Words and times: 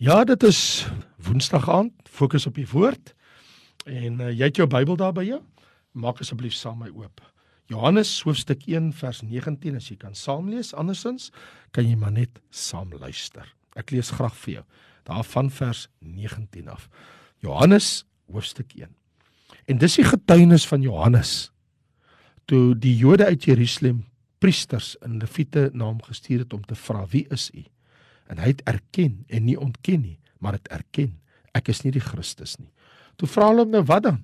Ja, 0.00 0.22
dit 0.24 0.42
is 0.42 0.86
Woensdag 1.20 1.66
aand, 1.68 1.92
fokus 2.08 2.46
op 2.48 2.54
die 2.56 2.64
woord. 2.70 3.10
En 3.84 4.14
uh, 4.24 4.30
jy 4.32 4.46
het 4.48 4.56
jou 4.56 4.64
Bybel 4.64 4.96
daar 4.96 5.12
by 5.12 5.26
jou? 5.26 5.42
Maak 5.92 6.22
asseblief 6.24 6.54
saam 6.56 6.78
my 6.80 6.86
oop. 6.88 7.20
Johannes 7.68 8.08
hoofstuk 8.24 8.62
1 8.64 8.94
vers 8.96 9.18
19 9.20 9.74
as 9.76 9.90
jy 9.90 9.98
kan 10.00 10.14
saam 10.16 10.48
lees, 10.48 10.70
andersins 10.72 11.26
kan 11.76 11.84
jy 11.84 11.98
maar 12.00 12.14
net 12.16 12.40
saam 12.48 12.94
luister. 12.96 13.44
Ek 13.76 13.92
lees 13.92 14.08
graag 14.16 14.38
vir 14.40 14.54
jou 14.54 14.62
daar 15.10 15.26
van 15.34 15.50
vers 15.52 15.82
19 16.00 16.70
af. 16.72 16.86
Johannes 17.44 17.90
hoofstuk 18.32 18.72
1. 18.78 18.88
En 19.68 19.82
dis 19.84 19.98
die 20.00 20.06
getuienis 20.08 20.64
van 20.70 20.80
Johannes 20.80 21.50
toe 22.48 22.72
die 22.72 22.94
Jode 22.96 23.28
uit 23.28 23.44
Jerusalem 23.44 24.06
priesters 24.40 24.94
in 25.04 25.20
Lewiete 25.20 25.68
naam 25.76 26.00
gestuur 26.08 26.46
het 26.46 26.56
om 26.56 26.64
te 26.64 26.78
vra 26.88 27.04
wie 27.12 27.26
is 27.28 27.50
u? 27.52 27.66
En 28.30 28.38
hy 28.38 28.52
het 28.52 28.62
erken 28.70 29.24
en 29.28 29.44
nie 29.46 29.58
ontken 29.58 30.04
nie, 30.04 30.18
maar 30.38 30.56
het 30.56 30.70
erken 30.72 31.16
ek 31.56 31.70
is 31.72 31.82
nie 31.84 31.92
die 31.94 32.02
Christus 32.02 32.56
nie. 32.60 32.70
Toe 33.18 33.28
vra 33.28 33.50
hulle 33.50 33.66
hom 33.66 33.74
nou 33.74 33.82
wat 33.88 34.06
dan? 34.06 34.20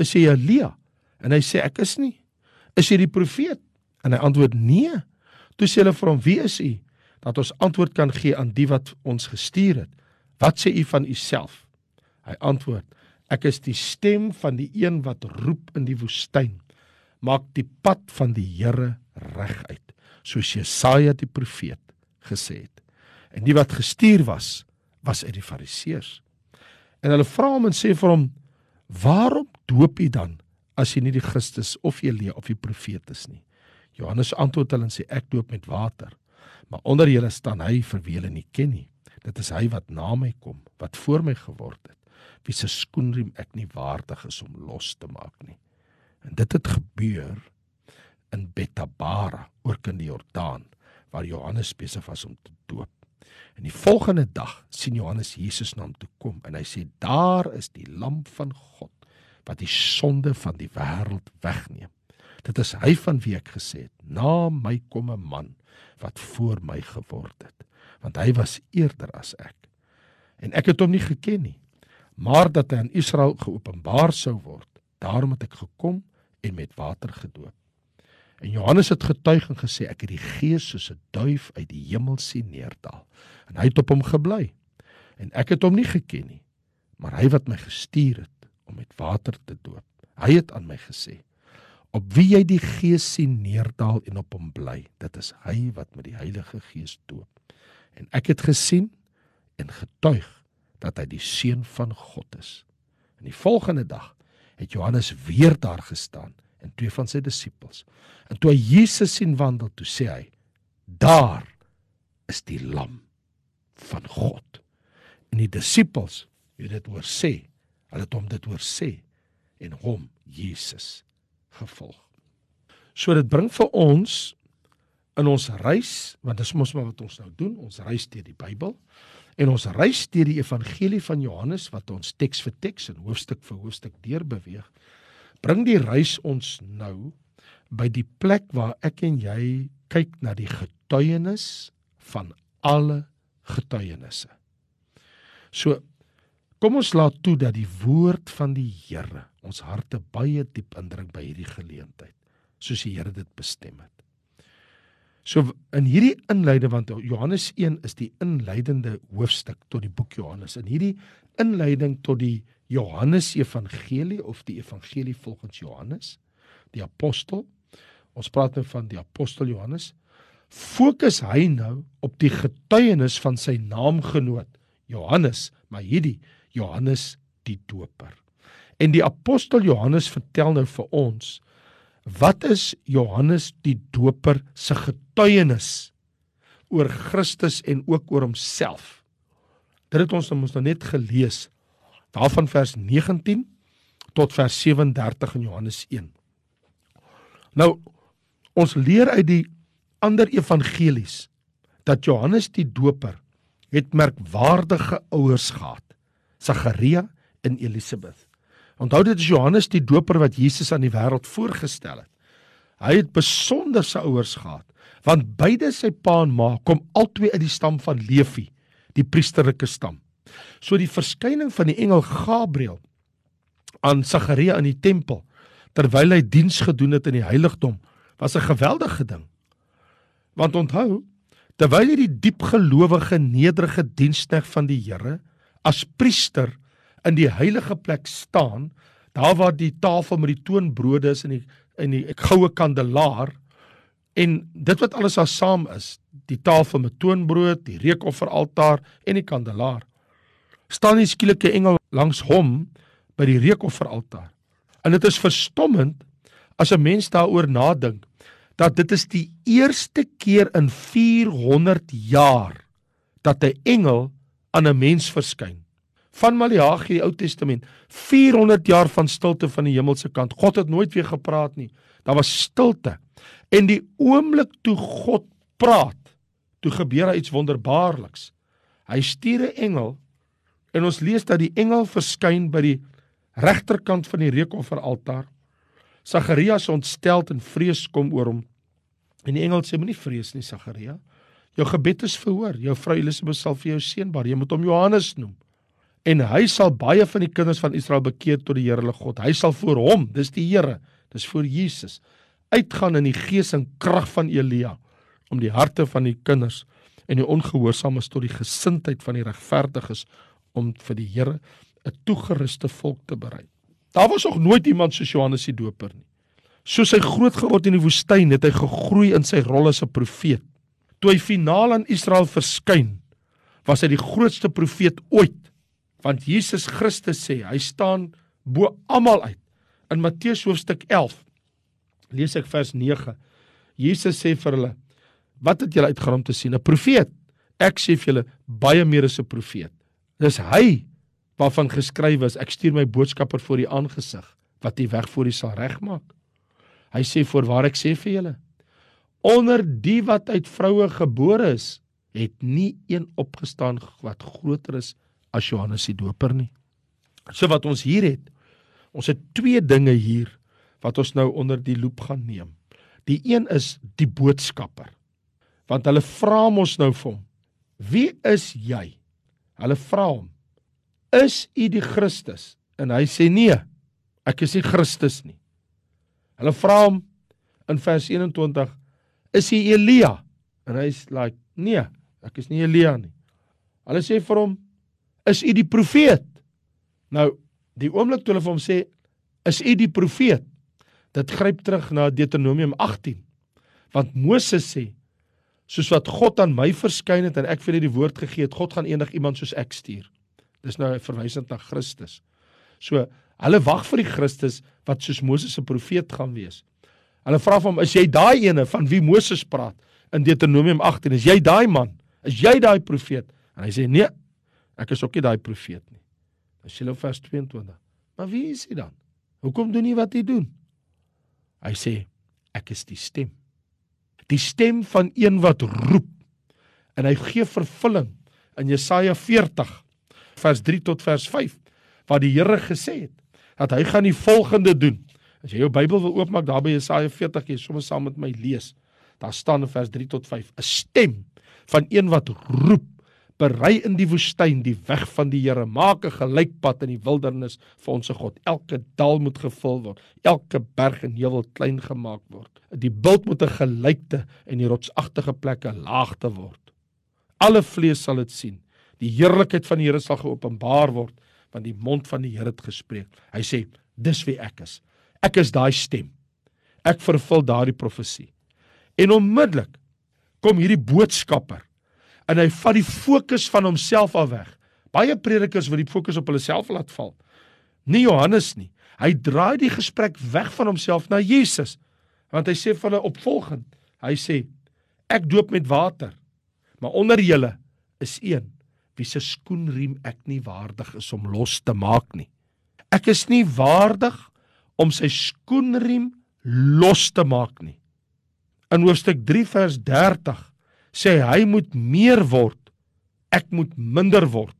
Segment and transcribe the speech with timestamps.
[0.00, 0.72] Is jy Elia?
[1.24, 2.14] En hy sê ek is nie.
[2.78, 3.60] Is jy die profeet?
[4.06, 4.92] En hy antwoord nee.
[5.58, 6.70] Toe sê hulle vir hom wie is u?
[7.24, 9.92] Dat ons antwoord kan gee aan die wat ons gestuur het.
[10.38, 11.64] Wat sê u van u self?
[12.28, 12.86] Hy antwoord
[13.28, 16.54] ek is die stem van die een wat roep in die woestyn.
[17.20, 18.94] Maak die pad van die Here
[19.34, 19.92] reguit,
[20.24, 21.82] soos Jesaja die profeet
[22.24, 22.80] gesê het.
[23.30, 24.64] En die wat gestuur was,
[25.04, 26.18] was uit die Fariseërs.
[27.00, 28.28] En hulle vra hom en sê vir hom:
[28.86, 30.38] "Waarom doop u dan
[30.78, 33.42] as jy nie die Christus of Elia of die profeet is nie?"
[33.92, 36.12] Johannes antwoord hulle en sê: "Ek doop met water,
[36.68, 38.88] maar onder julle staan hy vir wie julle nie ken nie.
[39.24, 41.96] Dit is hy wat na my kom, wat voor my geword het,
[42.44, 45.58] wie se skoenriem ek nie waardig is om los te maak nie."
[46.24, 47.38] En dit het gebeur
[48.32, 50.64] in Betabara, oor kan die Jordaan,
[51.10, 52.97] waar Johannes besig was om te doop.
[53.58, 57.48] En die volgende dag sien Johannes Jesus na hom toe kom en hy sê daar
[57.58, 58.92] is die lam van God
[59.48, 61.90] wat die sonde van die wêreld wegneem.
[62.46, 65.54] Dit is hy van wie ek gesê het, na my kom 'n man
[66.00, 67.66] wat voor my geword het,
[68.00, 69.68] want hy was eerder as ek.
[70.38, 71.58] En ek het hom nie geken nie,
[72.14, 76.04] maar dat hy aan Israel geopenbaar sou word, daarom het ek gekom
[76.40, 77.57] en met water gedoop.
[78.38, 81.84] En Johannes het getuig en gesê ek het die gees soos 'n duif uit die
[81.90, 83.06] hemel sien neerdal
[83.46, 84.54] en hy het op hom gebly.
[85.16, 86.42] En ek het hom nie geken nie,
[86.96, 89.84] maar hy wat my gestuur het om met water te doop.
[90.14, 91.22] Hy het aan my gesê:
[91.90, 95.96] "Op wie jy die gees sien neerdal en op hom bly, dit is hy wat
[95.96, 97.28] met die Heilige Gees doop."
[97.94, 98.92] En ek het gesien
[99.56, 100.44] en getuig
[100.78, 102.64] dat hy die seun van God is.
[103.18, 104.14] En die volgende dag
[104.56, 106.34] het Johannes weer daar gestaan
[106.64, 107.84] en twee van sy disippels.
[108.28, 110.24] En toe hy Jesus sien wandel, toe sê hy:
[110.84, 111.46] "Daar
[112.28, 113.00] is die lam
[113.74, 114.62] van God."
[115.32, 116.26] En die disippels
[116.58, 117.48] het dit hoor sê.
[117.88, 118.98] Hulle het hom dit hoor sê
[119.58, 121.04] en hom Jesus
[121.58, 121.98] gevolg.
[122.94, 124.34] So dit bring vir ons
[125.18, 128.36] in ons reis, want dis mos maar wat ons nou doen, ons reis deur die
[128.38, 128.76] Bybel
[129.38, 133.42] en ons reis deur die evangelie van Johannes wat ons teks vir teks en hoofstuk
[133.46, 134.66] vir hoofstuk deur beweeg
[135.44, 137.12] bring die reis ons nou
[137.68, 141.70] by die plek waar ek en jy kyk na die getuienis
[142.12, 142.32] van
[142.64, 143.04] alle
[143.48, 144.30] getuienisse.
[145.52, 145.78] So
[146.58, 151.12] kom ons laat toe dat die woord van die Here ons harte baie diep indruk
[151.14, 152.16] by hierdie geleentheid,
[152.60, 153.97] soos die Here dit bestem het.
[155.28, 160.56] So in hierdie inleiding want Johannes 1 is die inleidende hoofstuk tot die boek Johannes.
[160.56, 160.94] In hierdie
[161.36, 166.14] inleiding tot die Johannes Evangelie of die Evangelie volgens Johannes,
[166.72, 167.44] die apostel.
[168.16, 169.90] Ons praat nou van die apostel Johannes.
[170.48, 174.48] Fokus hy nou op die getuienis van sy naamgenoot
[174.88, 176.16] Johannes, maar hierdie
[176.56, 178.16] Johannes die Doper.
[178.80, 181.36] En die apostel Johannes vertel nou vir ons
[182.18, 185.92] wat is Johannes die Doper se getuienis
[186.68, 189.02] oor Christus en ook oor homself.
[189.88, 191.48] Dit het ons nou net gelees
[192.16, 193.44] daarvan vers 19
[194.16, 196.10] tot vers 37 in Johannes 1.
[197.56, 197.78] Nou
[198.58, 199.44] ons leer uit die
[200.04, 201.26] ander evangelies
[201.88, 203.16] dat Johannes die Doper
[203.72, 205.84] het merkwaardige ouers gehad.
[206.38, 207.08] Sagaria
[207.44, 208.27] en Elisabeth.
[208.78, 212.10] Onthou dit is Johannes die Doper wat Jesus aan die wêreld voorgestel het.
[212.78, 214.64] Hy het besonderse ouers gehad
[215.06, 218.48] want beide sy pa en ma kom albei uit die stam van Levi,
[218.98, 220.00] die priesterlike stam.
[220.60, 222.76] So die verskyning van die engel Gabriël
[223.86, 225.22] aan Sagaria in die tempel
[225.78, 227.78] terwyl hy diens gedoen het in die heiligdom
[228.18, 229.24] was 'n geweldige ding.
[230.34, 231.04] Want onthou,
[231.56, 235.20] terwyl hy die diepgelowige nederige dienskneg van die Here
[235.62, 236.58] as priester
[237.04, 238.72] in die heilige plek staan,
[239.12, 241.44] daar waar die tafel met die toonbrode is in die
[241.78, 243.30] in die goue kandelaar
[244.18, 249.22] en dit wat alles daar saam is, die tafel met toonbrood, die reukofferaltaar en die
[249.22, 249.84] kandelaar
[250.68, 252.68] staan die skielike engel langs hom
[253.18, 254.28] by die reukofferaltaar.
[254.84, 256.04] En dit is verstommend
[256.58, 258.04] as 'n mens daaroor nadink
[258.56, 262.66] dat dit is die eerste keer in 400 jaar
[263.22, 264.12] dat 'n engel
[264.50, 265.64] aan 'n mens verskyn.
[266.18, 270.34] Van Maleagi die Ou Testament, 400 jaar van stilte van die hemelse kant.
[270.38, 271.70] God het nooit weer gepraat nie.
[272.02, 272.96] Daar was stilte.
[273.54, 275.26] En die oomblik toe God
[275.60, 275.96] praat,
[276.60, 278.32] toe gebeur daar iets wonderbaarliks.
[278.88, 279.98] Hy stuur 'n engel
[280.72, 282.80] en ons lees dat die engel verskyn by die
[283.36, 285.26] regterkant van die reukofferaltaar.
[286.02, 288.44] Sagarias ontsteld en vrees kom oor hom.
[289.24, 290.98] En die engel sê moenie vrees nie Sagaria.
[291.56, 292.56] Jou gebed is verhoor.
[292.56, 294.26] Jou vrou Elisabeth sal vir jou seun baar.
[294.26, 295.34] Jy moet hom Johannes noem.
[296.04, 299.18] En hy sal baie van die kinders van Israel bekeer tot die Here hulle God.
[299.18, 300.78] Hy sal voor hom, dis die Here,
[301.12, 302.00] dis voor Jesus,
[302.54, 304.78] uitgaan in die gees en krag van Elia
[305.30, 306.64] om die harte van die kinders
[307.08, 310.06] en die ongehoorsaames tot die gesindheid van die regverdiges
[310.56, 311.40] om vir die Here
[311.86, 313.44] 'n toegeruste volk te berei.
[313.92, 316.04] Daar was nog nooit iemand soos Johannes die Doper nie.
[316.64, 319.88] Soos hy groot geword in die woestyn, het hy gegroei in sy rol as 'n
[319.88, 320.42] profeet.
[321.00, 322.98] Toe hy finaal aan Israel verskyn,
[323.64, 325.47] was hy die grootste profeet ooit.
[326.04, 328.12] Want Jesus Christus sê, hy staan
[328.44, 329.40] bo almal uit.
[329.92, 331.16] In Matteus hoofstuk 11
[332.14, 333.14] lees ek vers 9.
[333.76, 334.74] Jesus sê vir hulle:
[335.40, 336.54] "Wat het julle uitgerom te sien?
[336.54, 337.10] 'n Profeet?
[337.58, 339.72] Ek sê vir julle, baie meer as 'n profeet.
[340.20, 340.86] Dis hy
[341.38, 345.32] waarvan geskryf is ek stuur my boodskapper voor die aangesig wat die weg voor u
[345.32, 346.02] sal regmaak.
[346.92, 348.36] Hy sê voorwaar ek sê vir julle
[349.20, 351.80] onder die wat uit vroue gebore is
[352.14, 356.50] het nie een opgestaan wat groter is as Johannes die Doper nie.
[357.32, 358.30] So wat ons hier het,
[358.92, 360.30] ons het twee dinge hier
[360.84, 362.54] wat ons nou onder die loep gaan neem.
[363.08, 364.92] Die een is die boodskapper.
[365.68, 367.24] Want hulle vra mos nou vir hom,
[367.78, 368.98] "Wie is jy?"
[369.58, 370.28] Hulle vra hom,
[371.12, 372.56] is u die Christus?
[372.78, 373.56] En hy sê nee,
[374.28, 375.36] ek is nie Christus nie.
[376.38, 377.00] Hulle vra hom
[377.68, 378.70] in vers 21,
[379.34, 380.12] is hy Elia?
[380.68, 381.82] En hy's like, nee,
[382.22, 383.10] ek is nie Elia nie.
[383.88, 384.54] Hulle sê vir hom,
[385.30, 386.24] is u die profeet?
[387.14, 387.30] Nou,
[387.78, 388.82] die oomblik toe hulle vir hom sê,
[389.48, 390.44] is u die profeet?
[391.16, 393.18] Dit gryp terug na Deuteronomium 18.
[393.96, 394.88] Want Moses sê,
[395.68, 398.56] soos wat God aan my verskyn het en ek vir hom die woord gegee het,
[398.56, 400.06] God gaan eendag iemand soos ek stuur.
[400.64, 402.20] Dis nou 'n verwysing na Christus.
[402.80, 403.06] So,
[403.38, 406.64] hulle wag vir die Christus wat soos Moses se profeet gaan wees.
[407.24, 409.74] Hulle vra hom, "Is jy daai ene van wie Moses praat
[410.12, 411.12] in Deuteronomium 18?
[411.12, 411.90] Is jy daai man?
[412.24, 413.26] Is jy daai profeet?"
[413.56, 414.08] En hy sê, "Nee,
[414.78, 416.02] ek is ook nie daai profeet nie."
[416.62, 417.74] Dan sê hulle vers 22.
[418.16, 418.92] "Maar wie is hy dan?
[419.40, 420.46] Hoekom doen hy wat hy doen?"
[421.62, 422.06] Hy sê,
[422.54, 423.30] "Ek is die stem.
[424.28, 426.08] Die stem van een wat roep."
[426.96, 428.10] En hy gee vervulling
[428.56, 429.84] in Jesaja 40
[430.38, 431.56] vers 3 tot vers 5
[432.06, 433.14] waar die Here gesê het
[433.58, 435.04] dat hy gaan die volgende doen.
[435.42, 438.30] As jy jou Bybel wil oopmaak daar by Jesaja 40, jy sommer saam met my
[438.38, 438.72] lees.
[439.18, 441.24] Daar staan in vers 3 tot 5 'n stem
[441.66, 442.86] van een wat roep
[443.38, 447.58] berei in die woestyn die weg van die Here maak 'n gelykpad in die wildernis
[447.78, 452.50] vir ons God elke dal moet gevul word elke berg en heuwel klein gemaak word
[452.70, 456.72] die bult moet 'n gelykte en die rotsagtige plekke laag te word
[457.38, 458.58] alle vlees sal dit sien
[459.02, 461.14] Die heerlikheid van die Here sal geopenbaar word
[461.54, 463.08] want die mond van die Here het gespreek.
[463.32, 463.62] Hy sê,
[463.96, 464.78] dis wie ek is.
[465.24, 466.10] Ek is daai stem.
[466.86, 468.28] Ek vervul daardie profesie.
[468.98, 469.78] En onmiddellik
[470.44, 471.64] kom hierdie boodskapper
[472.28, 474.50] en hy vat die fokus van homself af weg.
[474.92, 477.14] Baie predikers wil die fokus op hulle self laat val.
[477.88, 478.70] Nie Johannes nie.
[478.98, 481.76] Hy draai die gesprek weg van homself na Jesus.
[482.34, 483.64] Want hy sê vir hulle opvolgend,
[484.04, 484.42] hy sê
[485.08, 486.12] ek doop met water,
[486.82, 487.54] maar onder julle
[488.04, 488.44] is een
[488.98, 492.28] wie se skoenriem ek nie waardig is om los te maak nie.
[492.92, 494.16] Ek is nie waardig
[494.80, 496.10] om sy skoenriem
[496.44, 497.78] los te maak nie.
[498.74, 500.42] In hoofstuk 3 vers 30
[500.92, 502.58] sê hy moet meer word,
[503.34, 504.56] ek moet minder word.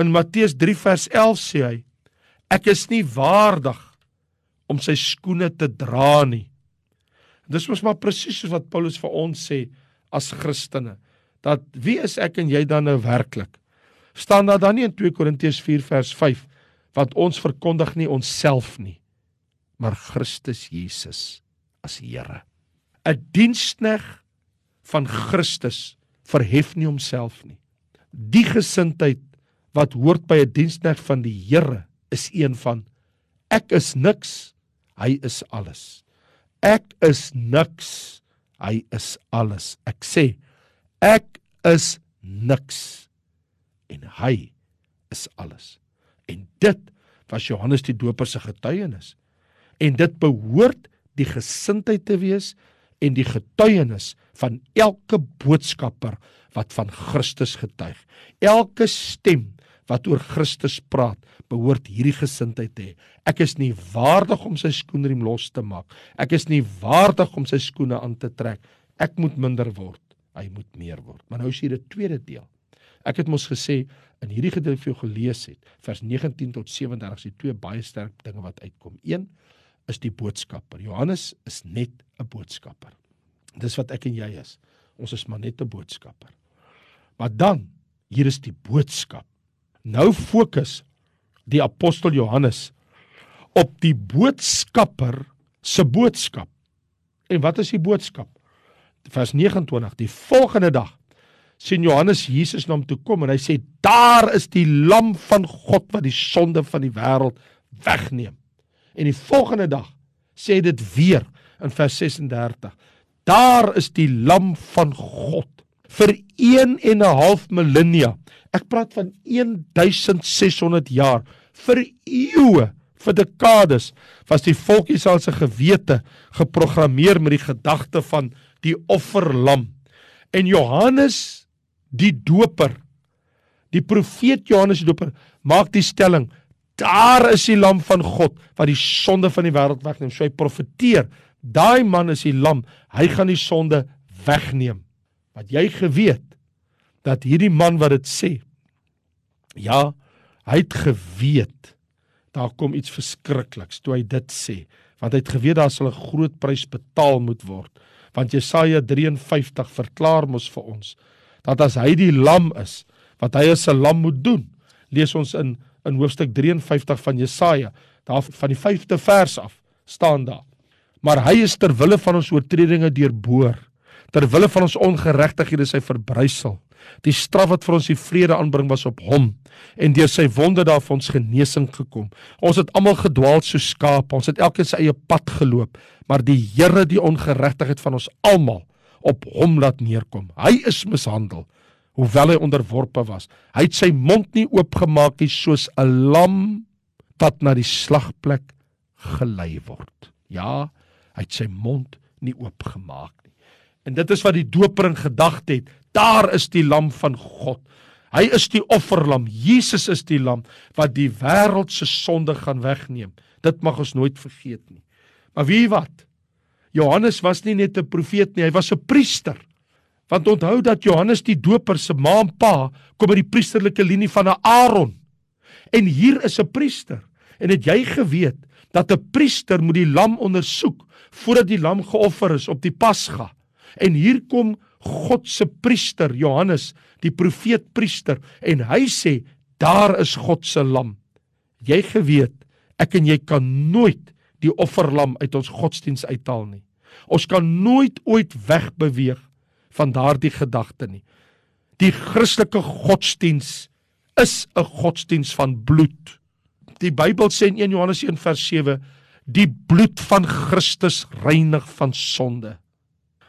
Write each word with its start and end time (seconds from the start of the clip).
In 0.00 0.12
Matteus 0.14 0.54
3 0.56 0.76
vers 0.84 1.06
11 1.12 1.40
sê 1.40 1.62
hy 1.66 1.76
ek 2.50 2.70
is 2.72 2.88
nie 2.90 3.02
waardig 3.06 3.78
om 4.70 4.80
sy 4.82 4.96
skoene 4.98 5.50
te 5.50 5.68
dra 5.68 6.24
nie. 6.26 6.48
Dis 7.50 7.66
mos 7.68 7.82
maar 7.82 7.98
presies 7.98 8.42
wat 8.50 8.70
Paulus 8.70 8.98
vir 8.98 9.10
ons 9.10 9.38
sê 9.50 9.64
as 10.14 10.32
Christene 10.34 10.96
dat 11.40 11.62
wie 11.72 11.96
is 12.02 12.18
ek 12.20 12.38
en 12.42 12.50
jy 12.52 12.66
dan 12.68 12.84
nou 12.84 12.98
werklik? 13.00 13.60
staan 14.14 14.46
daar 14.46 14.58
dan 14.58 14.74
nie 14.74 14.84
in 14.84 14.94
2 14.94 15.12
Korintiërs 15.16 15.60
4 15.62 15.82
vers 15.82 16.14
5 16.14 16.46
want 16.98 17.14
ons 17.14 17.40
verkondig 17.40 17.94
nie 17.96 18.08
onsself 18.10 18.78
nie 18.78 18.98
maar 19.80 19.96
Christus 19.96 20.68
Jesus 20.68 21.40
as 21.80 21.98
Here. 22.04 22.42
'n 23.04 23.16
Dienskneg 23.32 24.19
van 24.90 25.06
Christus 25.06 25.96
verhef 26.26 26.74
nie 26.76 26.88
homself 26.88 27.42
nie. 27.44 27.58
Die 28.10 28.44
gesindheid 28.46 29.22
wat 29.76 29.94
hoort 29.94 30.26
by 30.26 30.42
'n 30.42 30.52
dienskneg 30.52 30.98
van 30.98 31.22
die 31.22 31.34
Here 31.48 31.86
is 32.10 32.30
een 32.34 32.54
van 32.54 32.86
ek 33.50 33.72
is 33.72 33.94
niks, 33.94 34.54
hy 34.96 35.18
is 35.22 35.42
alles. 35.50 36.02
Ek 36.62 36.94
is 37.00 37.30
niks, 37.34 38.22
hy 38.60 38.84
is 38.92 39.16
alles. 39.32 39.76
Ek 39.86 40.04
sê 40.04 40.36
ek 41.00 41.40
is 41.64 41.98
niks 42.22 43.08
en 43.88 44.04
hy 44.20 44.52
is 45.10 45.28
alles. 45.36 45.78
En 46.28 46.46
dit 46.60 46.80
was 47.30 47.46
Johannes 47.46 47.82
die 47.82 47.96
Doper 47.96 48.26
se 48.26 48.40
getuienis. 48.40 49.16
En 49.80 49.96
dit 49.96 50.18
behoort 50.20 50.88
die 51.18 51.26
gesindheid 51.26 52.04
te 52.06 52.18
wees 52.20 52.54
en 53.00 53.16
die 53.16 53.26
getuienis 53.26 54.14
van 54.40 54.60
elke 54.78 55.18
boodskapper 55.42 56.18
wat 56.56 56.74
van 56.74 56.90
Christus 56.90 57.56
getuig. 57.60 57.98
Elke 58.40 58.88
stem 58.90 59.50
wat 59.90 60.06
oor 60.06 60.22
Christus 60.22 60.78
praat, 60.92 61.18
behoort 61.50 61.88
hierdie 61.90 62.14
gesindheid 62.14 62.74
te 62.76 62.84
hê. 62.90 62.92
Ek 63.26 63.42
is 63.42 63.56
nie 63.58 63.72
waardig 63.92 64.44
om 64.46 64.54
sy 64.60 64.70
skoenriem 64.74 65.24
los 65.26 65.48
te 65.50 65.64
maak. 65.66 65.90
Ek 66.20 66.36
is 66.36 66.46
nie 66.50 66.62
waardig 66.82 67.32
om 67.36 67.46
sy 67.48 67.58
skoene 67.62 67.98
aan 67.98 68.14
te 68.20 68.30
trek. 68.30 68.62
Ek 69.02 69.18
moet 69.18 69.34
minder 69.40 69.72
word. 69.74 70.02
Hy 70.38 70.46
moet 70.54 70.68
meer 70.78 71.02
word. 71.02 71.24
Maar 71.28 71.42
nou 71.42 71.50
is 71.50 71.60
hier 71.60 71.74
'n 71.74 71.84
tweede 71.90 72.18
deel. 72.18 72.46
Ek 73.04 73.16
het 73.16 73.28
mos 73.28 73.48
gesê 73.48 73.88
in 74.22 74.28
hierdie 74.28 74.52
gedeelte 74.52 74.82
vir 74.82 74.92
jou 74.92 75.00
gelees 75.08 75.46
het, 75.46 75.58
vers 75.80 76.02
19 76.02 76.52
tot 76.52 76.68
37 76.68 77.16
is 77.16 77.22
die 77.22 77.38
twee 77.38 77.54
baie 77.54 77.82
sterk 77.82 78.12
dinge 78.22 78.42
wat 78.42 78.60
uitkom. 78.60 78.98
1 79.02 79.26
is 79.90 80.00
die 80.00 80.12
boodskapper. 80.14 80.80
Johannes 80.80 81.34
is 81.46 81.62
net 81.64 81.90
'n 82.18 82.28
boodskapper. 82.28 82.92
Dis 83.58 83.76
wat 83.76 83.90
ek 83.90 84.06
en 84.06 84.14
jy 84.14 84.30
is. 84.40 84.58
Ons 84.98 85.12
is 85.12 85.26
maar 85.26 85.40
net 85.40 85.60
'n 85.60 85.68
boodskapper. 85.68 86.30
Maar 87.18 87.36
dan, 87.36 87.68
hier 88.08 88.26
is 88.26 88.40
die 88.40 88.52
boodskap. 88.52 89.26
Nou 89.82 90.12
fokus 90.12 90.82
die 91.44 91.62
apostel 91.62 92.12
Johannes 92.12 92.72
op 93.52 93.80
die 93.80 93.94
boodskapper 93.94 95.26
se 95.62 95.84
boodskap. 95.84 96.48
En 97.28 97.40
wat 97.40 97.58
is 97.58 97.70
die 97.70 97.82
boodskap? 97.82 98.28
Vers 99.10 99.32
29. 99.32 99.94
Die 99.94 100.10
volgende 100.10 100.70
dag 100.70 100.98
sien 101.60 101.82
Johannes 101.82 102.26
Jesus 102.26 102.66
na 102.66 102.74
hom 102.74 102.86
toe 102.88 102.98
kom 103.04 103.22
en 103.22 103.32
hy 103.34 103.38
sê 103.40 103.58
daar 103.84 104.30
is 104.34 104.48
die 104.48 104.66
lam 104.66 105.12
van 105.28 105.46
God 105.46 105.90
wat 105.92 106.06
die 106.06 106.14
sonde 106.14 106.62
van 106.64 106.80
die 106.86 106.92
wêreld 106.94 107.36
wegneem. 107.84 108.39
En 109.00 109.08
die 109.08 109.16
volgende 109.16 109.68
dag 109.70 109.88
sê 110.36 110.60
dit 110.64 110.80
weer 110.94 111.24
in 111.64 111.72
vers 111.72 111.96
36. 112.02 112.72
Daar 113.28 113.72
is 113.80 113.88
die 113.96 114.08
lam 114.08 114.52
van 114.74 114.92
God 114.96 115.48
vir 115.90 116.12
1 116.36 116.76
en 116.78 116.98
'n 117.02 117.16
half 117.22 117.48
millennia. 117.50 118.16
Ek 118.52 118.68
praat 118.68 118.92
van 118.92 119.12
1600 119.24 120.88
jaar 120.88 121.22
vir 121.52 121.86
eeue, 122.04 122.70
vir 123.00 123.14
dekades 123.14 123.92
was 124.28 124.42
die 124.42 124.54
volk 124.54 124.90
Israel 124.90 125.18
se 125.18 125.32
gewete 125.32 126.02
geprogrammeer 126.36 127.20
met 127.20 127.30
die 127.30 127.44
gedagte 127.44 128.02
van 128.02 128.32
die 128.60 128.76
offerlam. 128.88 129.68
En 130.32 130.46
Johannes 130.46 131.46
die 131.90 132.12
doper, 132.12 132.76
die 133.70 133.82
profeet 133.82 134.48
Johannes 134.48 134.78
die 134.78 134.86
doper, 134.86 135.12
maak 135.42 135.72
die 135.72 135.82
stelling 135.82 136.30
daar 136.80 137.30
is 137.32 137.46
die 137.46 137.58
lam 137.58 137.80
van 137.84 138.02
God 138.02 138.36
wat 138.58 138.68
die 138.70 138.78
sonde 138.78 139.30
van 139.30 139.46
die 139.46 139.54
wêreld 139.54 139.84
wegneem. 139.84 140.10
So 140.10 140.24
hy 140.24 140.30
profeteer, 140.34 141.08
daai 141.40 141.84
man 141.84 142.10
is 142.10 142.24
die 142.26 142.36
lam, 142.36 142.64
hy 142.96 143.08
gaan 143.08 143.30
die 143.30 143.38
sonde 143.40 143.84
wegneem. 144.26 144.82
Wat 145.36 145.52
jy 145.52 145.68
geweet 145.72 146.26
dat 147.06 147.24
hierdie 147.24 147.52
man 147.52 147.78
wat 147.80 147.94
dit 147.94 148.08
sê, 148.08 148.32
ja, 149.56 149.92
Hy 150.50 150.64
het 150.64 150.74
geweet 150.86 151.76
daar 152.34 152.52
kom 152.54 152.76
iets 152.78 152.92
verskrikliks 152.94 153.80
toe 153.82 153.96
hy 153.96 154.04
dit 154.06 154.30
sê, 154.30 154.56
want 155.02 155.16
hy 155.16 155.18
het 155.18 155.32
geweet 155.34 155.58
daar 155.58 155.70
sal 155.70 155.88
'n 155.90 156.02
groot 156.10 156.34
prys 156.38 156.62
betaal 156.66 157.18
moet 157.20 157.42
word. 157.42 157.72
Want 158.14 158.32
Jesaja 158.32 158.80
53 158.80 159.70
verklaar 159.70 160.26
mos 160.26 160.48
vir 160.48 160.62
ons 160.62 160.96
dat 161.42 161.60
as 161.60 161.74
hy 161.74 161.94
die 161.94 162.12
lam 162.12 162.52
is, 162.56 162.84
wat 163.18 163.34
hy 163.34 163.50
as 163.50 163.66
'n 163.68 163.82
lam 163.82 164.02
moet 164.02 164.22
doen. 164.22 164.46
Lees 164.90 165.14
ons 165.14 165.34
in 165.34 165.58
in 165.88 165.98
hoofstuk 166.00 166.32
53 166.36 167.00
van 167.00 167.18
Jesaja, 167.18 167.72
daar 168.08 168.22
van 168.22 168.52
die 168.52 168.58
5de 168.58 168.98
vers 168.98 169.38
af 169.38 169.58
staan 169.84 170.24
daar. 170.24 170.44
Maar 171.00 171.24
hy 171.24 171.40
is 171.46 171.56
ter 171.56 171.72
wille 171.76 171.98
van 171.98 172.20
ons 172.20 172.30
oortredinge 172.32 172.90
deurboor, 172.92 173.56
ter 174.12 174.26
wille 174.28 174.48
van 174.48 174.66
ons 174.66 174.76
ongeregtighede 174.76 175.64
is 175.64 175.74
hy 175.76 175.80
verbrysel. 175.84 176.58
Die 177.04 177.14
straf 177.14 177.50
wat 177.52 177.64
vir 177.64 177.76
ons 177.76 177.88
die 177.90 177.98
vrede 177.98 178.36
aanbring 178.36 178.68
was 178.70 178.86
op 178.88 179.00
hom 179.04 179.30
en 179.76 179.94
deur 179.96 180.08
sy 180.08 180.24
wonde 180.32 180.64
daar 180.64 180.80
vir 180.80 180.96
ons 180.96 181.10
genesing 181.12 181.68
gekom. 181.74 182.08
Ons 182.40 182.60
het 182.60 182.70
almal 182.76 182.96
gedwaal 182.98 183.44
so 183.44 183.60
skaap, 183.60 184.12
ons 184.16 184.30
het 184.30 184.40
elkeen 184.40 184.68
sy 184.68 184.80
eie 184.86 184.96
pad 185.08 185.28
geloop, 185.40 185.78
maar 186.08 186.24
die 186.24 186.38
Here 186.56 186.86
die 186.88 187.00
ongeregtigheid 187.00 187.80
van 187.80 187.98
ons 188.00 188.08
almal 188.26 188.64
op 189.00 189.24
hom 189.36 189.58
laat 189.60 189.80
neerkom. 189.84 190.28
Hy 190.40 190.56
is 190.68 190.82
mishandel 190.88 191.46
hoewel 192.00 192.32
hy 192.32 192.38
onderworpe 192.40 193.04
was. 193.08 193.28
Hy 193.52 193.66
het 193.68 193.76
sy 193.76 193.90
mond 193.92 194.30
nie 194.34 194.46
oopgemaak 194.48 195.20
nie 195.20 195.28
soos 195.28 195.68
'n 195.76 196.10
lam 196.12 196.66
wat 197.20 197.42
na 197.42 197.54
die 197.54 197.66
slagplek 197.66 198.54
gelei 199.18 199.60
word. 199.66 200.12
Ja, 200.28 200.70
hy 201.16 201.22
het 201.22 201.32
sy 201.32 201.46
mond 201.46 201.96
nie 202.20 202.34
oopgemaak 202.34 203.12
nie. 203.24 203.32
En 203.84 203.94
dit 203.94 204.10
is 204.10 204.22
wat 204.22 204.34
die 204.34 204.48
doper 204.48 204.86
in 204.86 204.96
gedagte 204.96 205.60
het. 205.60 205.68
Daar 205.92 206.32
is 206.34 206.48
die 206.48 206.64
lam 206.64 206.90
van 206.90 207.16
God. 207.16 207.60
Hy 208.12 208.26
is 208.34 208.48
die 208.48 208.62
offerlam. 208.68 209.26
Jesus 209.26 209.88
is 209.88 210.02
die 210.02 210.18
lam 210.18 210.42
wat 210.76 210.94
die 210.94 211.10
wêreld 211.10 211.70
se 211.70 211.86
sonde 211.86 212.34
gaan 212.34 212.60
wegneem. 212.60 213.12
Dit 213.42 213.62
mag 213.62 213.78
ons 213.78 213.94
nooit 213.94 214.18
vergeet 214.18 214.62
nie. 214.70 214.82
Maar 215.34 215.46
wie 215.46 215.68
wat? 215.68 216.06
Johannes 216.72 217.20
was 217.20 217.44
nie 217.44 217.54
net 217.54 217.78
'n 217.78 217.88
profeet 217.88 218.36
nie, 218.36 218.44
hy 218.44 218.50
was 218.50 218.72
'n 218.72 218.84
priester. 218.86 219.36
Want 220.10 220.28
onthou 220.28 220.58
dat 220.66 220.82
Johannes 220.82 221.22
die 221.22 221.38
Doper 221.38 221.78
se 221.78 221.94
ma 221.94 222.18
en 222.24 222.32
pa 222.34 222.70
kom 222.98 223.12
uit 223.12 223.22
die 223.22 223.30
priesterlike 223.30 223.84
linie 223.86 224.10
van 224.10 224.32
Aaron. 224.42 224.96
En 225.70 225.86
hier 225.86 226.18
is 226.24 226.38
'n 226.40 226.50
priester. 226.50 227.02
En 227.38 227.50
het 227.50 227.64
jy 227.64 227.84
geweet 227.84 228.36
dat 228.72 228.90
'n 228.90 229.10
priester 229.10 229.62
moet 229.62 229.74
die 229.74 229.86
lam 229.86 230.18
ondersoek 230.18 230.86
voordat 231.10 231.46
die 231.46 231.60
lam 231.60 231.82
geoffer 231.82 232.34
is 232.34 232.48
op 232.48 232.60
die 232.62 232.72
Pasga? 232.72 233.32
En 233.76 233.94
hier 233.94 234.20
kom 234.28 234.56
God 234.80 235.28
se 235.28 235.46
priester 235.46 236.14
Johannes, 236.14 236.74
die 237.00 237.10
profeet 237.10 237.72
priester 237.72 238.18
en 238.40 238.60
hy 238.60 238.86
sê 238.88 239.24
daar 239.58 239.98
is 240.00 240.16
God 240.16 240.46
se 240.46 240.62
lam. 240.62 240.96
Jy 241.58 241.82
geweet, 241.82 242.32
ek 242.78 242.94
en 242.94 243.06
jy 243.06 243.18
kan 243.18 243.70
nooit 243.70 244.12
die 244.40 244.52
offerlam 244.56 245.16
uit 245.20 245.34
ons 245.34 245.48
godsdiens 245.48 246.04
uithaal 246.04 246.46
nie. 246.46 246.62
Ons 247.06 247.26
kan 247.26 247.62
nooit 247.62 248.00
ooit 248.04 248.34
wegbeweeg 248.46 249.29
van 249.70 249.92
daardie 249.92 250.30
gedagte 250.30 250.86
nie. 250.86 251.02
Die 251.80 251.92
Christelike 251.92 252.62
godsdiens 252.62 253.68
is 254.20 254.46
'n 254.56 254.64
godsdiens 254.64 255.34
van 255.34 255.64
bloed. 255.64 256.18
Die 256.78 256.92
Bybel 256.92 257.30
sê 257.30 257.46
in 257.46 257.58
1 257.58 257.70
Johannes 257.70 258.02
1 258.02 258.16
vers 258.16 258.46
7 258.46 258.82
die 259.26 259.46
bloed 259.66 260.00
van 260.00 260.26
Christus 260.26 261.06
reinig 261.22 261.68
van 261.76 261.92
sonde. 261.92 262.58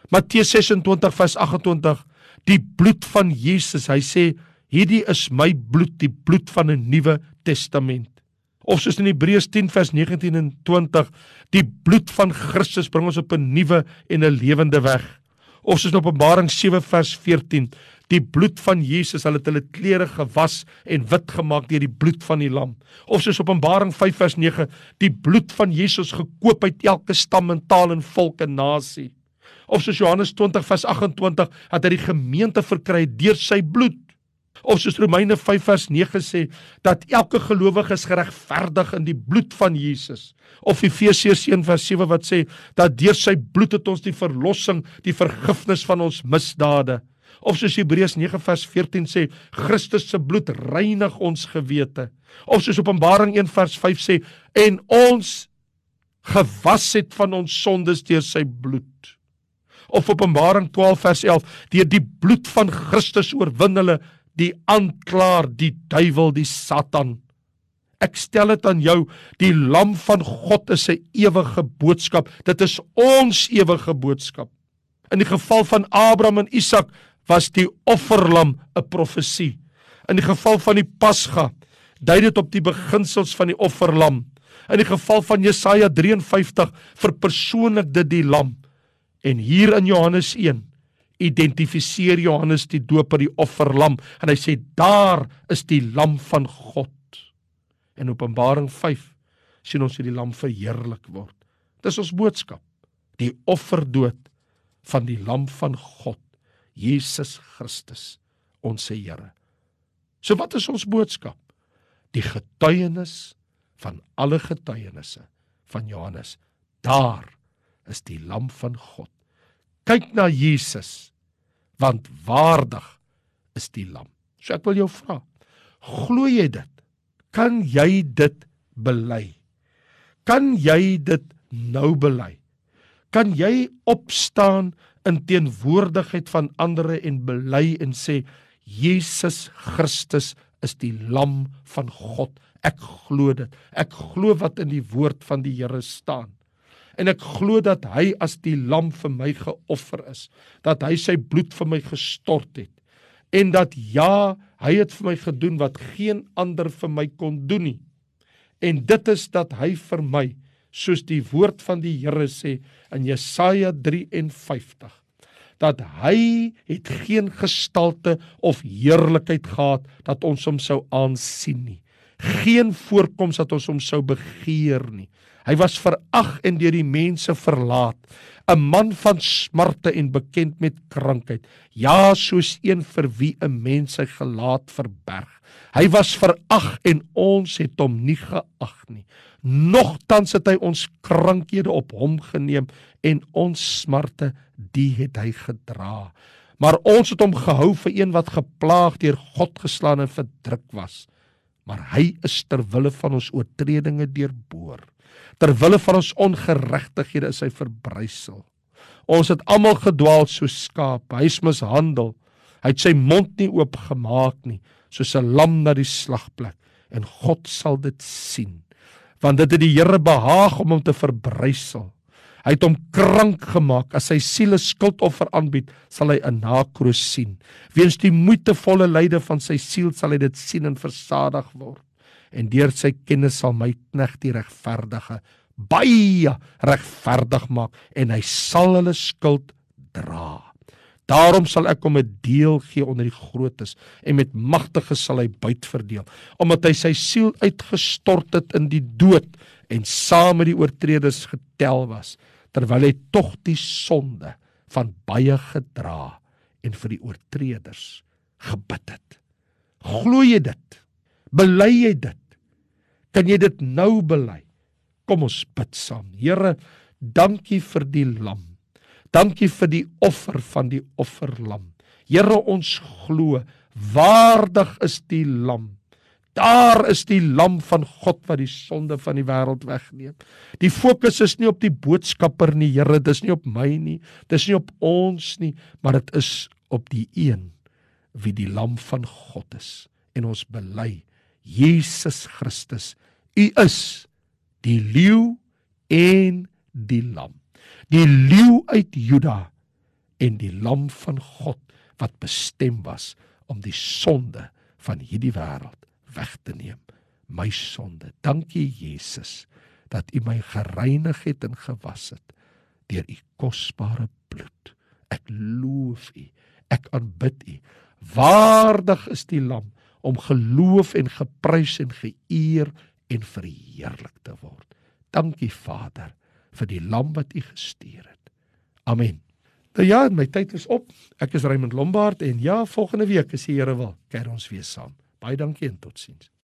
Matteus 0.10 0.50
26 0.50 1.14
vers 1.14 1.36
28 1.38 2.06
die 2.46 2.60
bloed 2.60 3.06
van 3.06 3.32
Jesus 3.32 3.88
hy 3.88 4.00
sê 4.00 4.34
hierdie 4.72 5.04
is 5.08 5.30
my 5.30 5.54
bloed 5.54 5.98
die 6.00 6.10
bloed 6.10 6.50
van 6.50 6.72
'n 6.72 6.90
nuwe 6.90 7.20
testament 7.44 8.10
of 8.64 8.82
soos 8.82 9.00
in 9.00 9.06
Hebreërs 9.06 9.50
10 9.50 9.70
vers 9.70 9.92
19 9.94 10.36
en 10.36 10.52
20 10.64 11.10
die 11.52 11.64
bloed 11.64 12.10
van 12.10 12.34
Christus 12.34 12.90
bring 12.90 13.06
ons 13.06 13.18
op 13.18 13.34
'n 13.34 13.54
nuwe 13.54 13.86
en 14.10 14.24
'n 14.24 14.38
lewende 14.38 14.82
weg 14.82 15.21
of 15.64 15.80
soos 15.80 15.92
in 15.92 16.00
Openbaring 16.00 16.50
7 16.52 16.82
vers 16.82 17.14
14 17.26 17.70
die 18.12 18.20
bloed 18.20 18.60
van 18.60 18.82
Jesus 18.84 19.24
hulle 19.24 19.40
het 19.40 19.48
hulle 19.48 19.64
klere 19.76 20.08
gewas 20.10 20.62
en 20.84 21.06
wit 21.08 21.32
gemaak 21.32 21.70
deur 21.70 21.84
die 21.84 21.92
bloed 22.02 22.26
van 22.28 22.42
die 22.44 22.52
lam. 22.52 22.76
Of 23.08 23.24
soos 23.24 23.40
Openbaring 23.40 23.94
5 23.96 24.20
vers 24.20 24.38
9 24.40 24.68
die 25.04 25.12
bloed 25.12 25.54
van 25.56 25.72
Jesus 25.76 26.12
gekoop 26.18 26.66
uit 26.68 26.84
elke 26.84 27.16
stam 27.16 27.54
en 27.54 27.64
taal 27.72 27.96
en 27.96 28.04
volk 28.04 28.44
en 28.44 28.56
nasie. 28.60 29.12
Of 29.72 29.86
soos 29.86 30.02
Johannes 30.02 30.34
20 30.36 30.66
vers 30.68 30.86
28 30.86 31.48
dat 31.72 31.86
hy 31.88 31.94
die 31.96 32.04
gemeente 32.04 32.64
verkry 32.66 33.06
deur 33.08 33.40
sy 33.40 33.62
bloed 33.64 34.00
of 34.64 34.82
soos 34.82 35.00
Romeine 35.02 35.38
5 35.38 35.64
vers 35.66 35.88
9 35.90 36.22
sê 36.26 36.46
dat 36.86 37.06
elke 37.10 37.40
gelowige 37.42 37.94
is 37.94 38.08
geregverdig 38.10 38.94
in 38.98 39.06
die 39.08 39.18
bloed 39.18 39.54
van 39.58 39.78
Jesus. 39.78 40.32
Of 40.62 40.84
Efesiërs 40.86 41.48
1 41.50 41.66
vers 41.66 41.86
7 41.88 42.10
wat 42.10 42.28
sê 42.28 42.44
dat 42.80 42.98
deur 42.98 43.18
sy 43.18 43.36
bloed 43.36 43.78
het 43.78 43.88
ons 43.88 44.04
die 44.06 44.16
verlossing 44.16 44.84
die 45.06 45.16
vergifnis 45.16 45.86
van 45.88 46.06
ons 46.08 46.22
misdade. 46.24 47.02
Of 47.42 47.58
soos 47.58 47.78
Hebreërs 47.80 48.18
9 48.22 48.42
vers 48.44 48.66
14 48.70 49.08
sê 49.10 49.28
Christus 49.56 50.10
se 50.12 50.20
bloed 50.22 50.52
reinig 50.70 51.16
ons 51.18 51.48
gewete. 51.50 52.10
Of 52.46 52.66
soos 52.66 52.80
Openbaring 52.82 53.34
1 53.40 53.50
vers 53.50 53.78
5 53.82 54.04
sê 54.04 54.20
en 54.58 54.78
ons 54.86 55.32
gewas 56.30 56.86
het 57.00 57.16
van 57.18 57.34
ons 57.40 57.62
sondes 57.64 58.04
deur 58.06 58.22
sy 58.26 58.44
bloed. 58.46 59.16
Of 59.90 60.10
Openbaring 60.14 60.70
12 60.72 61.06
vers 61.08 61.24
11 61.26 61.56
deur 61.74 61.90
die 61.90 62.04
bloed 62.04 62.48
van 62.54 62.70
Christus 62.72 63.34
oorwin 63.36 63.80
hulle 63.82 63.98
die 64.40 64.54
aanklaer 64.72 65.50
die 65.50 65.74
duiwel 65.92 66.32
die 66.36 66.48
satan. 66.48 67.20
Ek 68.02 68.18
stel 68.18 68.56
dit 68.56 68.66
aan 68.66 68.82
jou 68.82 69.04
die 69.42 69.54
lam 69.54 69.94
van 70.08 70.24
God 70.26 70.72
is 70.74 70.90
'n 70.90 70.98
ewige 71.14 71.64
boodskap. 71.64 72.30
Dit 72.46 72.62
is 72.62 72.80
ons 72.96 73.50
ewige 73.52 73.94
boodskap. 73.94 74.50
In 75.12 75.20
die 75.20 75.28
geval 75.28 75.64
van 75.64 75.86
Abraham 75.92 76.40
en 76.40 76.56
Isak 76.56 76.90
was 77.28 77.52
die 77.52 77.68
offerlam 77.86 78.60
'n 78.76 78.90
profesie. 78.90 79.60
In 80.10 80.16
die 80.16 80.26
geval 80.26 80.60
van 80.60 80.76
die 80.76 80.90
pasga 81.00 81.52
dui 82.02 82.22
dit 82.22 82.38
op 82.38 82.52
die 82.52 82.62
beginsels 82.62 83.36
van 83.36 83.48
die 83.48 83.58
offerlam. 83.58 84.26
In 84.70 84.78
die 84.78 84.86
geval 84.86 85.22
van 85.22 85.44
Jesaja 85.44 85.90
53 85.90 86.72
verpersoonlik 86.96 87.94
dit 87.94 88.10
die 88.10 88.24
lam. 88.24 88.58
En 89.24 89.38
hier 89.38 89.78
in 89.78 89.86
Johannes 89.86 90.36
1 90.36 90.71
identifiseer 91.22 92.20
Johannes 92.22 92.68
die 92.72 92.82
doper 92.84 93.22
die 93.24 93.32
offerlam 93.42 93.98
en 94.22 94.32
hy 94.32 94.38
sê 94.40 94.58
daar 94.80 95.28
is 95.52 95.64
die 95.70 95.82
lam 95.96 96.18
van 96.32 96.48
God. 96.50 96.90
In 98.00 98.12
Openbaring 98.14 98.70
5 98.72 99.08
sien 99.64 99.86
ons 99.86 99.98
hoe 99.98 100.06
die 100.08 100.16
lam 100.16 100.34
verheerlik 100.34 101.06
word. 101.14 101.36
Dis 101.86 102.00
ons 102.02 102.14
boodskap. 102.18 102.62
Die 103.22 103.32
offerdood 103.50 104.18
van 104.90 105.06
die 105.06 105.20
lam 105.22 105.46
van 105.60 105.76
God, 105.78 106.20
Jesus 106.74 107.36
Christus, 107.54 108.18
ons 108.66 108.90
Here. 108.90 109.32
So 110.22 110.38
wat 110.38 110.56
is 110.58 110.68
ons 110.70 110.88
boodskap? 110.90 111.38
Die 112.14 112.24
getuienis 112.26 113.34
van 113.82 114.02
alle 114.20 114.40
getuienisse 114.42 115.26
van 115.72 115.88
Johannes. 115.90 116.38
Daar 116.86 117.30
is 117.90 118.04
die 118.06 118.20
lam 118.20 118.50
van 118.54 118.78
God. 118.78 119.10
Kyk 119.90 120.12
na 120.18 120.28
Jesus 120.30 121.11
want 121.82 122.08
waardig 122.26 122.86
is 123.58 123.70
die 123.74 123.88
lam. 123.90 124.08
So 124.42 124.56
ek 124.56 124.66
wil 124.68 124.84
jou 124.84 124.90
vra, 124.92 125.20
glo 125.82 126.30
jy 126.30 126.48
dit? 126.54 126.70
Kan 127.36 127.62
jy 127.66 128.04
dit 128.06 128.46
bely? 128.76 129.36
Kan 130.28 130.54
jy 130.60 130.98
dit 131.02 131.26
nou 131.52 131.94
bely? 131.98 132.36
Kan 133.12 133.34
jy 133.36 133.68
opstaan 133.90 134.72
in 135.08 135.24
teenwoordigheid 135.28 136.30
van 136.32 136.52
ander 136.62 136.94
en 137.00 137.24
bely 137.28 137.76
en 137.82 137.96
sê 137.98 138.22
Jesus 138.62 139.50
Christus 139.58 140.36
is 140.62 140.78
die 140.78 140.94
lam 141.10 141.50
van 141.74 141.90
God. 141.90 142.38
Ek 142.62 142.78
glo 142.78 143.34
dit. 143.34 143.50
Ek 143.74 143.90
glo 144.14 144.38
wat 144.38 144.62
in 144.62 144.70
die 144.70 144.84
woord 144.94 145.26
van 145.26 145.42
die 145.42 145.56
Here 145.58 145.82
staan 145.82 146.30
en 147.00 147.12
ek 147.12 147.24
glo 147.38 147.62
dat 147.64 147.86
hy 147.94 148.12
as 148.20 148.38
die 148.44 148.56
lam 148.56 148.92
vir 148.92 149.12
my 149.14 149.32
geoffer 149.38 150.04
is 150.12 150.28
dat 150.68 150.84
hy 150.84 150.96
sy 151.00 151.16
bloed 151.18 151.54
vir 151.56 151.70
my 151.76 151.82
gestort 151.86 152.52
het 152.58 152.72
en 153.32 153.54
dat 153.56 153.76
ja 153.76 154.36
hy 154.62 154.78
het 154.78 154.94
vir 154.94 155.12
my 155.12 155.18
gedoen 155.18 155.58
wat 155.62 155.80
geen 155.96 156.26
ander 156.40 156.70
vir 156.70 156.92
my 156.92 157.08
kon 157.18 157.40
doen 157.50 157.64
nie. 157.72 157.80
En 158.62 158.84
dit 158.86 159.12
is 159.12 159.28
dat 159.34 159.56
hy 159.58 159.74
vir 159.80 160.04
my 160.06 160.26
soos 160.72 161.02
die 161.08 161.22
woord 161.32 161.64
van 161.66 161.82
die 161.84 161.96
Here 162.00 162.28
sê 162.32 162.60
in 162.94 163.08
Jesaja 163.08 163.74
53 163.74 164.98
dat 165.62 165.82
hy 166.02 166.54
het 166.66 166.90
geen 167.06 167.28
gestalte 167.38 168.16
of 168.42 168.64
heerlikheid 168.66 169.46
gehad 169.46 169.84
dat 170.08 170.24
ons 170.26 170.48
hom 170.50 170.58
sou 170.62 170.80
aansien 170.90 171.60
nie 171.66 171.82
geen 172.22 172.74
voorkoms 172.74 173.42
dat 173.42 173.52
ons 173.52 173.68
hom 173.68 173.80
sou 173.80 174.02
begeer 174.06 174.86
nie 174.92 175.10
Hy 175.42 175.56
was 175.58 175.80
verag 175.82 176.36
en 176.46 176.60
deur 176.62 176.76
die 176.76 176.86
mense 176.86 177.34
verlaat, 177.34 177.98
'n 178.48 178.60
man 178.60 178.92
van 178.92 179.20
smarte 179.20 179.92
en 179.92 180.12
bekend 180.12 180.60
met 180.60 180.76
krankheid. 180.90 181.48
Ja, 181.74 182.14
soos 182.14 182.60
een 182.62 182.84
vir 182.84 183.10
wie 183.10 183.38
'n 183.42 183.62
mens 183.62 183.94
sy 183.96 184.06
gelaat 184.06 184.70
verberg. 184.70 185.30
Hy 185.74 185.88
was 185.90 186.18
verag 186.18 186.78
en 186.84 187.02
ons 187.14 187.58
het 187.58 187.80
hom 187.80 188.06
nie 188.06 188.16
geag 188.16 188.90
nie. 188.90 189.06
Nogtans 189.44 190.34
het 190.34 190.48
hy 190.48 190.58
ons 190.62 190.88
krankhede 191.02 191.72
op 191.72 191.92
hom 191.92 192.20
geneem 192.20 192.68
en 193.04 193.22
ons 193.32 193.82
smarte 193.82 194.34
die 194.74 194.94
het 194.96 195.18
hy 195.18 195.32
gedra. 195.32 196.12
Maar 196.60 196.78
ons 196.84 197.10
het 197.10 197.20
hom 197.20 197.34
gehou 197.34 197.74
vir 197.74 197.92
een 197.96 198.12
wat 198.12 198.30
geplaag 198.30 198.98
deur 198.98 199.18
God 199.18 199.60
geslaan 199.60 200.00
en 200.02 200.08
verdruk 200.08 200.72
was. 200.72 201.08
Maar 201.72 201.86
hy 201.96 202.12
is 202.28 202.42
ter 202.52 202.66
wille 202.74 202.92
van 202.92 203.16
ons 203.16 203.32
oortredinge 203.32 204.10
deurboor 204.12 204.84
ter 205.42 205.54
wille 205.58 205.80
van 205.82 205.98
ons 205.98 206.12
ongeregtighede 206.22 207.32
is 207.34 207.42
hy 207.42 207.50
verbrysel. 207.54 208.42
Ons 209.12 209.32
het 209.34 209.42
almal 209.50 209.80
gedwaal 209.82 210.28
soos 210.30 210.68
skaap, 210.68 211.08
hy 211.18 211.26
is 211.30 211.40
mishandel. 211.46 212.14
Hy 212.62 212.74
het 212.74 212.84
sy 212.84 212.94
mond 212.94 213.34
nie 213.42 213.50
oopgemaak 213.50 214.38
nie, 214.46 214.60
soos 214.94 215.16
'n 215.16 215.34
lam 215.34 215.64
na 215.64 215.74
die 215.74 215.88
slagplek 215.88 216.58
en 216.92 217.04
God 217.04 217.48
sal 217.48 217.78
dit 217.78 217.98
sien. 218.02 218.62
Want 219.22 219.38
dit 219.38 219.52
het 219.52 219.62
die 219.62 219.74
Here 219.74 220.00
behaag 220.00 220.60
om 220.60 220.72
hom 220.72 220.82
te 220.84 220.94
verbrysel. 220.94 221.92
Hy 222.46 222.56
het 222.56 222.64
hom 222.64 222.76
krank 222.92 223.46
gemaak. 223.54 223.94
As 223.94 224.10
sy 224.10 224.20
siele 224.20 224.58
skuldoffer 224.58 225.30
aanbied, 225.34 225.72
sal 225.90 226.10
hy 226.10 226.20
'n 226.24 226.42
nakroos 226.42 227.02
sien. 227.14 227.38
Weens 227.76 227.98
die 227.98 228.12
moeitevolle 228.12 228.88
lyde 228.88 229.20
van 229.20 229.40
sy 229.40 229.58
siel 229.58 229.92
sal 229.94 230.12
hy 230.12 230.18
dit 230.18 230.38
sien 230.38 230.66
en 230.66 230.76
versadig 230.76 231.46
word 231.54 231.82
en 232.32 232.48
deur 232.48 232.72
sy 232.72 232.94
kennis 233.06 233.40
sal 233.40 233.52
my 233.52 233.74
knegt 233.92 234.22
die 234.22 234.32
regverdige 234.32 235.20
baie 235.70 236.36
regverdig 236.66 237.50
maak 237.50 237.76
en 237.96 238.14
hy 238.16 238.22
sal 238.26 238.78
hulle 238.78 238.94
skuld 238.98 239.52
dra. 239.94 240.51
Daarom 241.10 241.48
sal 241.50 241.68
ek 241.68 241.84
hom 241.84 241.98
'n 241.98 242.18
deel 242.22 242.60
gee 242.60 242.86
onder 242.86 243.06
die 243.06 243.16
grootes 243.16 243.76
en 244.04 244.16
met 244.16 244.34
magtiges 244.34 245.04
sal 245.04 245.20
hy 245.20 245.28
buit 245.28 245.66
verdeel, 245.66 246.06
omdat 246.40 246.66
hy 246.66 246.74
sy 246.74 246.94
siel 246.94 247.34
uitgestort 247.42 248.34
het 248.34 248.54
in 248.56 248.70
die 248.70 248.84
dood 248.98 249.28
en 249.70 249.84
saam 249.84 250.38
met 250.38 250.48
die 250.48 250.58
oortreders 250.58 251.26
getel 251.26 251.88
was, 251.88 252.18
terwyl 252.54 252.82
hy 252.82 252.94
tog 253.12 253.36
die 253.44 253.56
sonde 253.56 254.36
van 254.70 254.94
baie 255.06 255.38
gedra 255.38 256.20
en 256.64 256.74
vir 256.74 256.90
die 256.90 257.02
oortreders 257.02 258.04
gebid 258.38 258.90
het. 258.90 259.20
Glo 259.82 260.24
jy 260.24 260.40
dit? 260.40 260.82
Bely 261.32 261.72
jy 261.88 261.94
dit? 261.94 262.18
Kan 263.12 263.28
jy 263.28 263.38
dit 263.38 263.62
nou 263.62 264.02
bely? 264.02 264.42
Kom 265.08 265.24
ons 265.24 265.44
bid 265.56 265.76
saam. 265.76 266.12
Here, 266.16 266.56
dankie 267.00 267.60
vir 267.60 267.86
die 267.86 268.06
lam. 268.06 268.51
Dankie 269.12 269.50
vir 269.52 269.72
die 269.72 269.84
offer 270.00 270.40
van 270.54 270.72
die 270.72 270.82
offerlam. 271.00 271.68
Here, 272.08 272.38
ons 272.48 272.78
glo 273.06 273.42
waardig 273.94 274.74
is 274.84 275.00
die 275.12 275.26
lam. 275.26 275.72
Daar 276.36 276.86
is 276.88 277.04
die 277.10 277.20
lam 277.20 277.60
van 277.60 277.84
God 277.84 278.22
wat 278.30 278.40
die 278.40 278.48
sonde 278.48 278.96
van 279.04 279.18
die 279.20 279.26
wêreld 279.28 279.66
wegneem. 279.68 280.16
Die 280.64 280.72
fokus 280.72 281.20
is 281.24 281.36
nie 281.40 281.50
op 281.52 281.60
die 281.64 281.74
boodskapper 281.74 282.54
nie, 282.56 282.72
Here, 282.72 283.02
dis 283.04 283.24
nie 283.24 283.34
op 283.36 283.44
my 283.44 283.68
nie, 283.76 284.00
dis 284.32 284.48
nie 284.48 284.56
op 284.56 284.72
ons 284.80 285.34
nie, 285.44 285.52
maar 285.84 286.00
dit 286.00 286.16
is 286.22 286.48
op 286.72 286.88
die 286.92 287.10
een 287.20 287.50
wie 288.16 288.32
die 288.36 288.48
lam 288.48 288.78
van 288.80 289.04
God 289.08 289.60
is. 289.60 289.90
En 290.16 290.28
ons 290.32 290.46
bely 290.48 291.04
Jesus 291.44 292.26
Christus, 292.40 292.94
U 293.36 293.48
is 293.64 294.08
die 294.64 294.80
leeu 294.80 295.36
en 295.92 296.46
die 296.72 297.04
lam. 297.04 297.41
Die 297.92 298.08
leeu 298.08 298.62
uit 298.72 298.96
Juda 298.96 299.52
en 300.24 300.38
die 300.40 300.54
lam 300.64 300.86
van 300.96 301.18
God 301.20 301.60
wat 302.00 302.14
bestem 302.24 302.78
was 302.86 303.18
om 303.52 303.60
die 303.66 303.76
sonde 303.76 304.46
van 304.80 305.02
hierdie 305.04 305.34
wêreld 305.36 305.90
weg 306.16 306.38
te 306.48 306.56
neem. 306.56 306.80
My 307.28 307.50
sonde. 307.52 308.14
Dankie 308.24 308.70
Jesus 308.72 309.44
dat 309.92 310.08
U 310.16 310.22
my 310.24 310.38
gereinig 310.54 311.20
het 311.28 311.44
en 311.44 311.58
gewas 311.60 312.14
het 312.16 312.32
deur 312.88 313.04
U 313.12 313.18
kosbare 313.44 314.08
bloed. 314.32 314.72
Ek 315.12 315.28
loof 315.28 316.14
U. 316.16 316.26
Ek 316.72 316.88
aanbid 316.96 317.44
U. 317.44 317.58
Waardig 318.16 319.04
is 319.12 319.26
die 319.28 319.44
lam 319.44 319.68
om 320.00 320.16
geloof 320.16 320.96
en 320.96 321.12
geprys 321.12 321.76
en 321.84 321.92
geëer 321.92 322.72
en 323.12 323.28
verheerlik 323.36 324.16
te 324.24 324.40
word. 324.40 324.68
Dankie 325.12 325.52
Vader 325.52 326.16
vir 326.60 326.68
die 326.68 326.82
lam 326.82 327.14
wat 327.18 327.36
U 327.36 327.42
gestuur 327.42 328.06
het. 328.08 328.32
Amen. 328.84 329.22
Nou 329.78 329.88
ja, 329.88 330.02
my 330.12 330.26
tyd 330.28 330.54
is 330.58 330.68
op. 330.68 330.90
Ek 331.24 331.38
is 331.38 331.48
Raymond 331.48 331.74
Lombard 331.74 332.22
en 332.26 332.42
ja, 332.44 332.66
volgende 332.66 333.08
week 333.08 333.34
as 333.34 333.46
die 333.48 333.56
Here 333.60 333.76
wil, 333.78 333.96
keer 334.12 334.28
ons 334.32 334.50
weer 334.52 334.66
saam. 334.68 334.96
Baie 335.24 335.38
dankie 335.40 335.70
en 335.70 335.80
totsiens. 335.80 336.32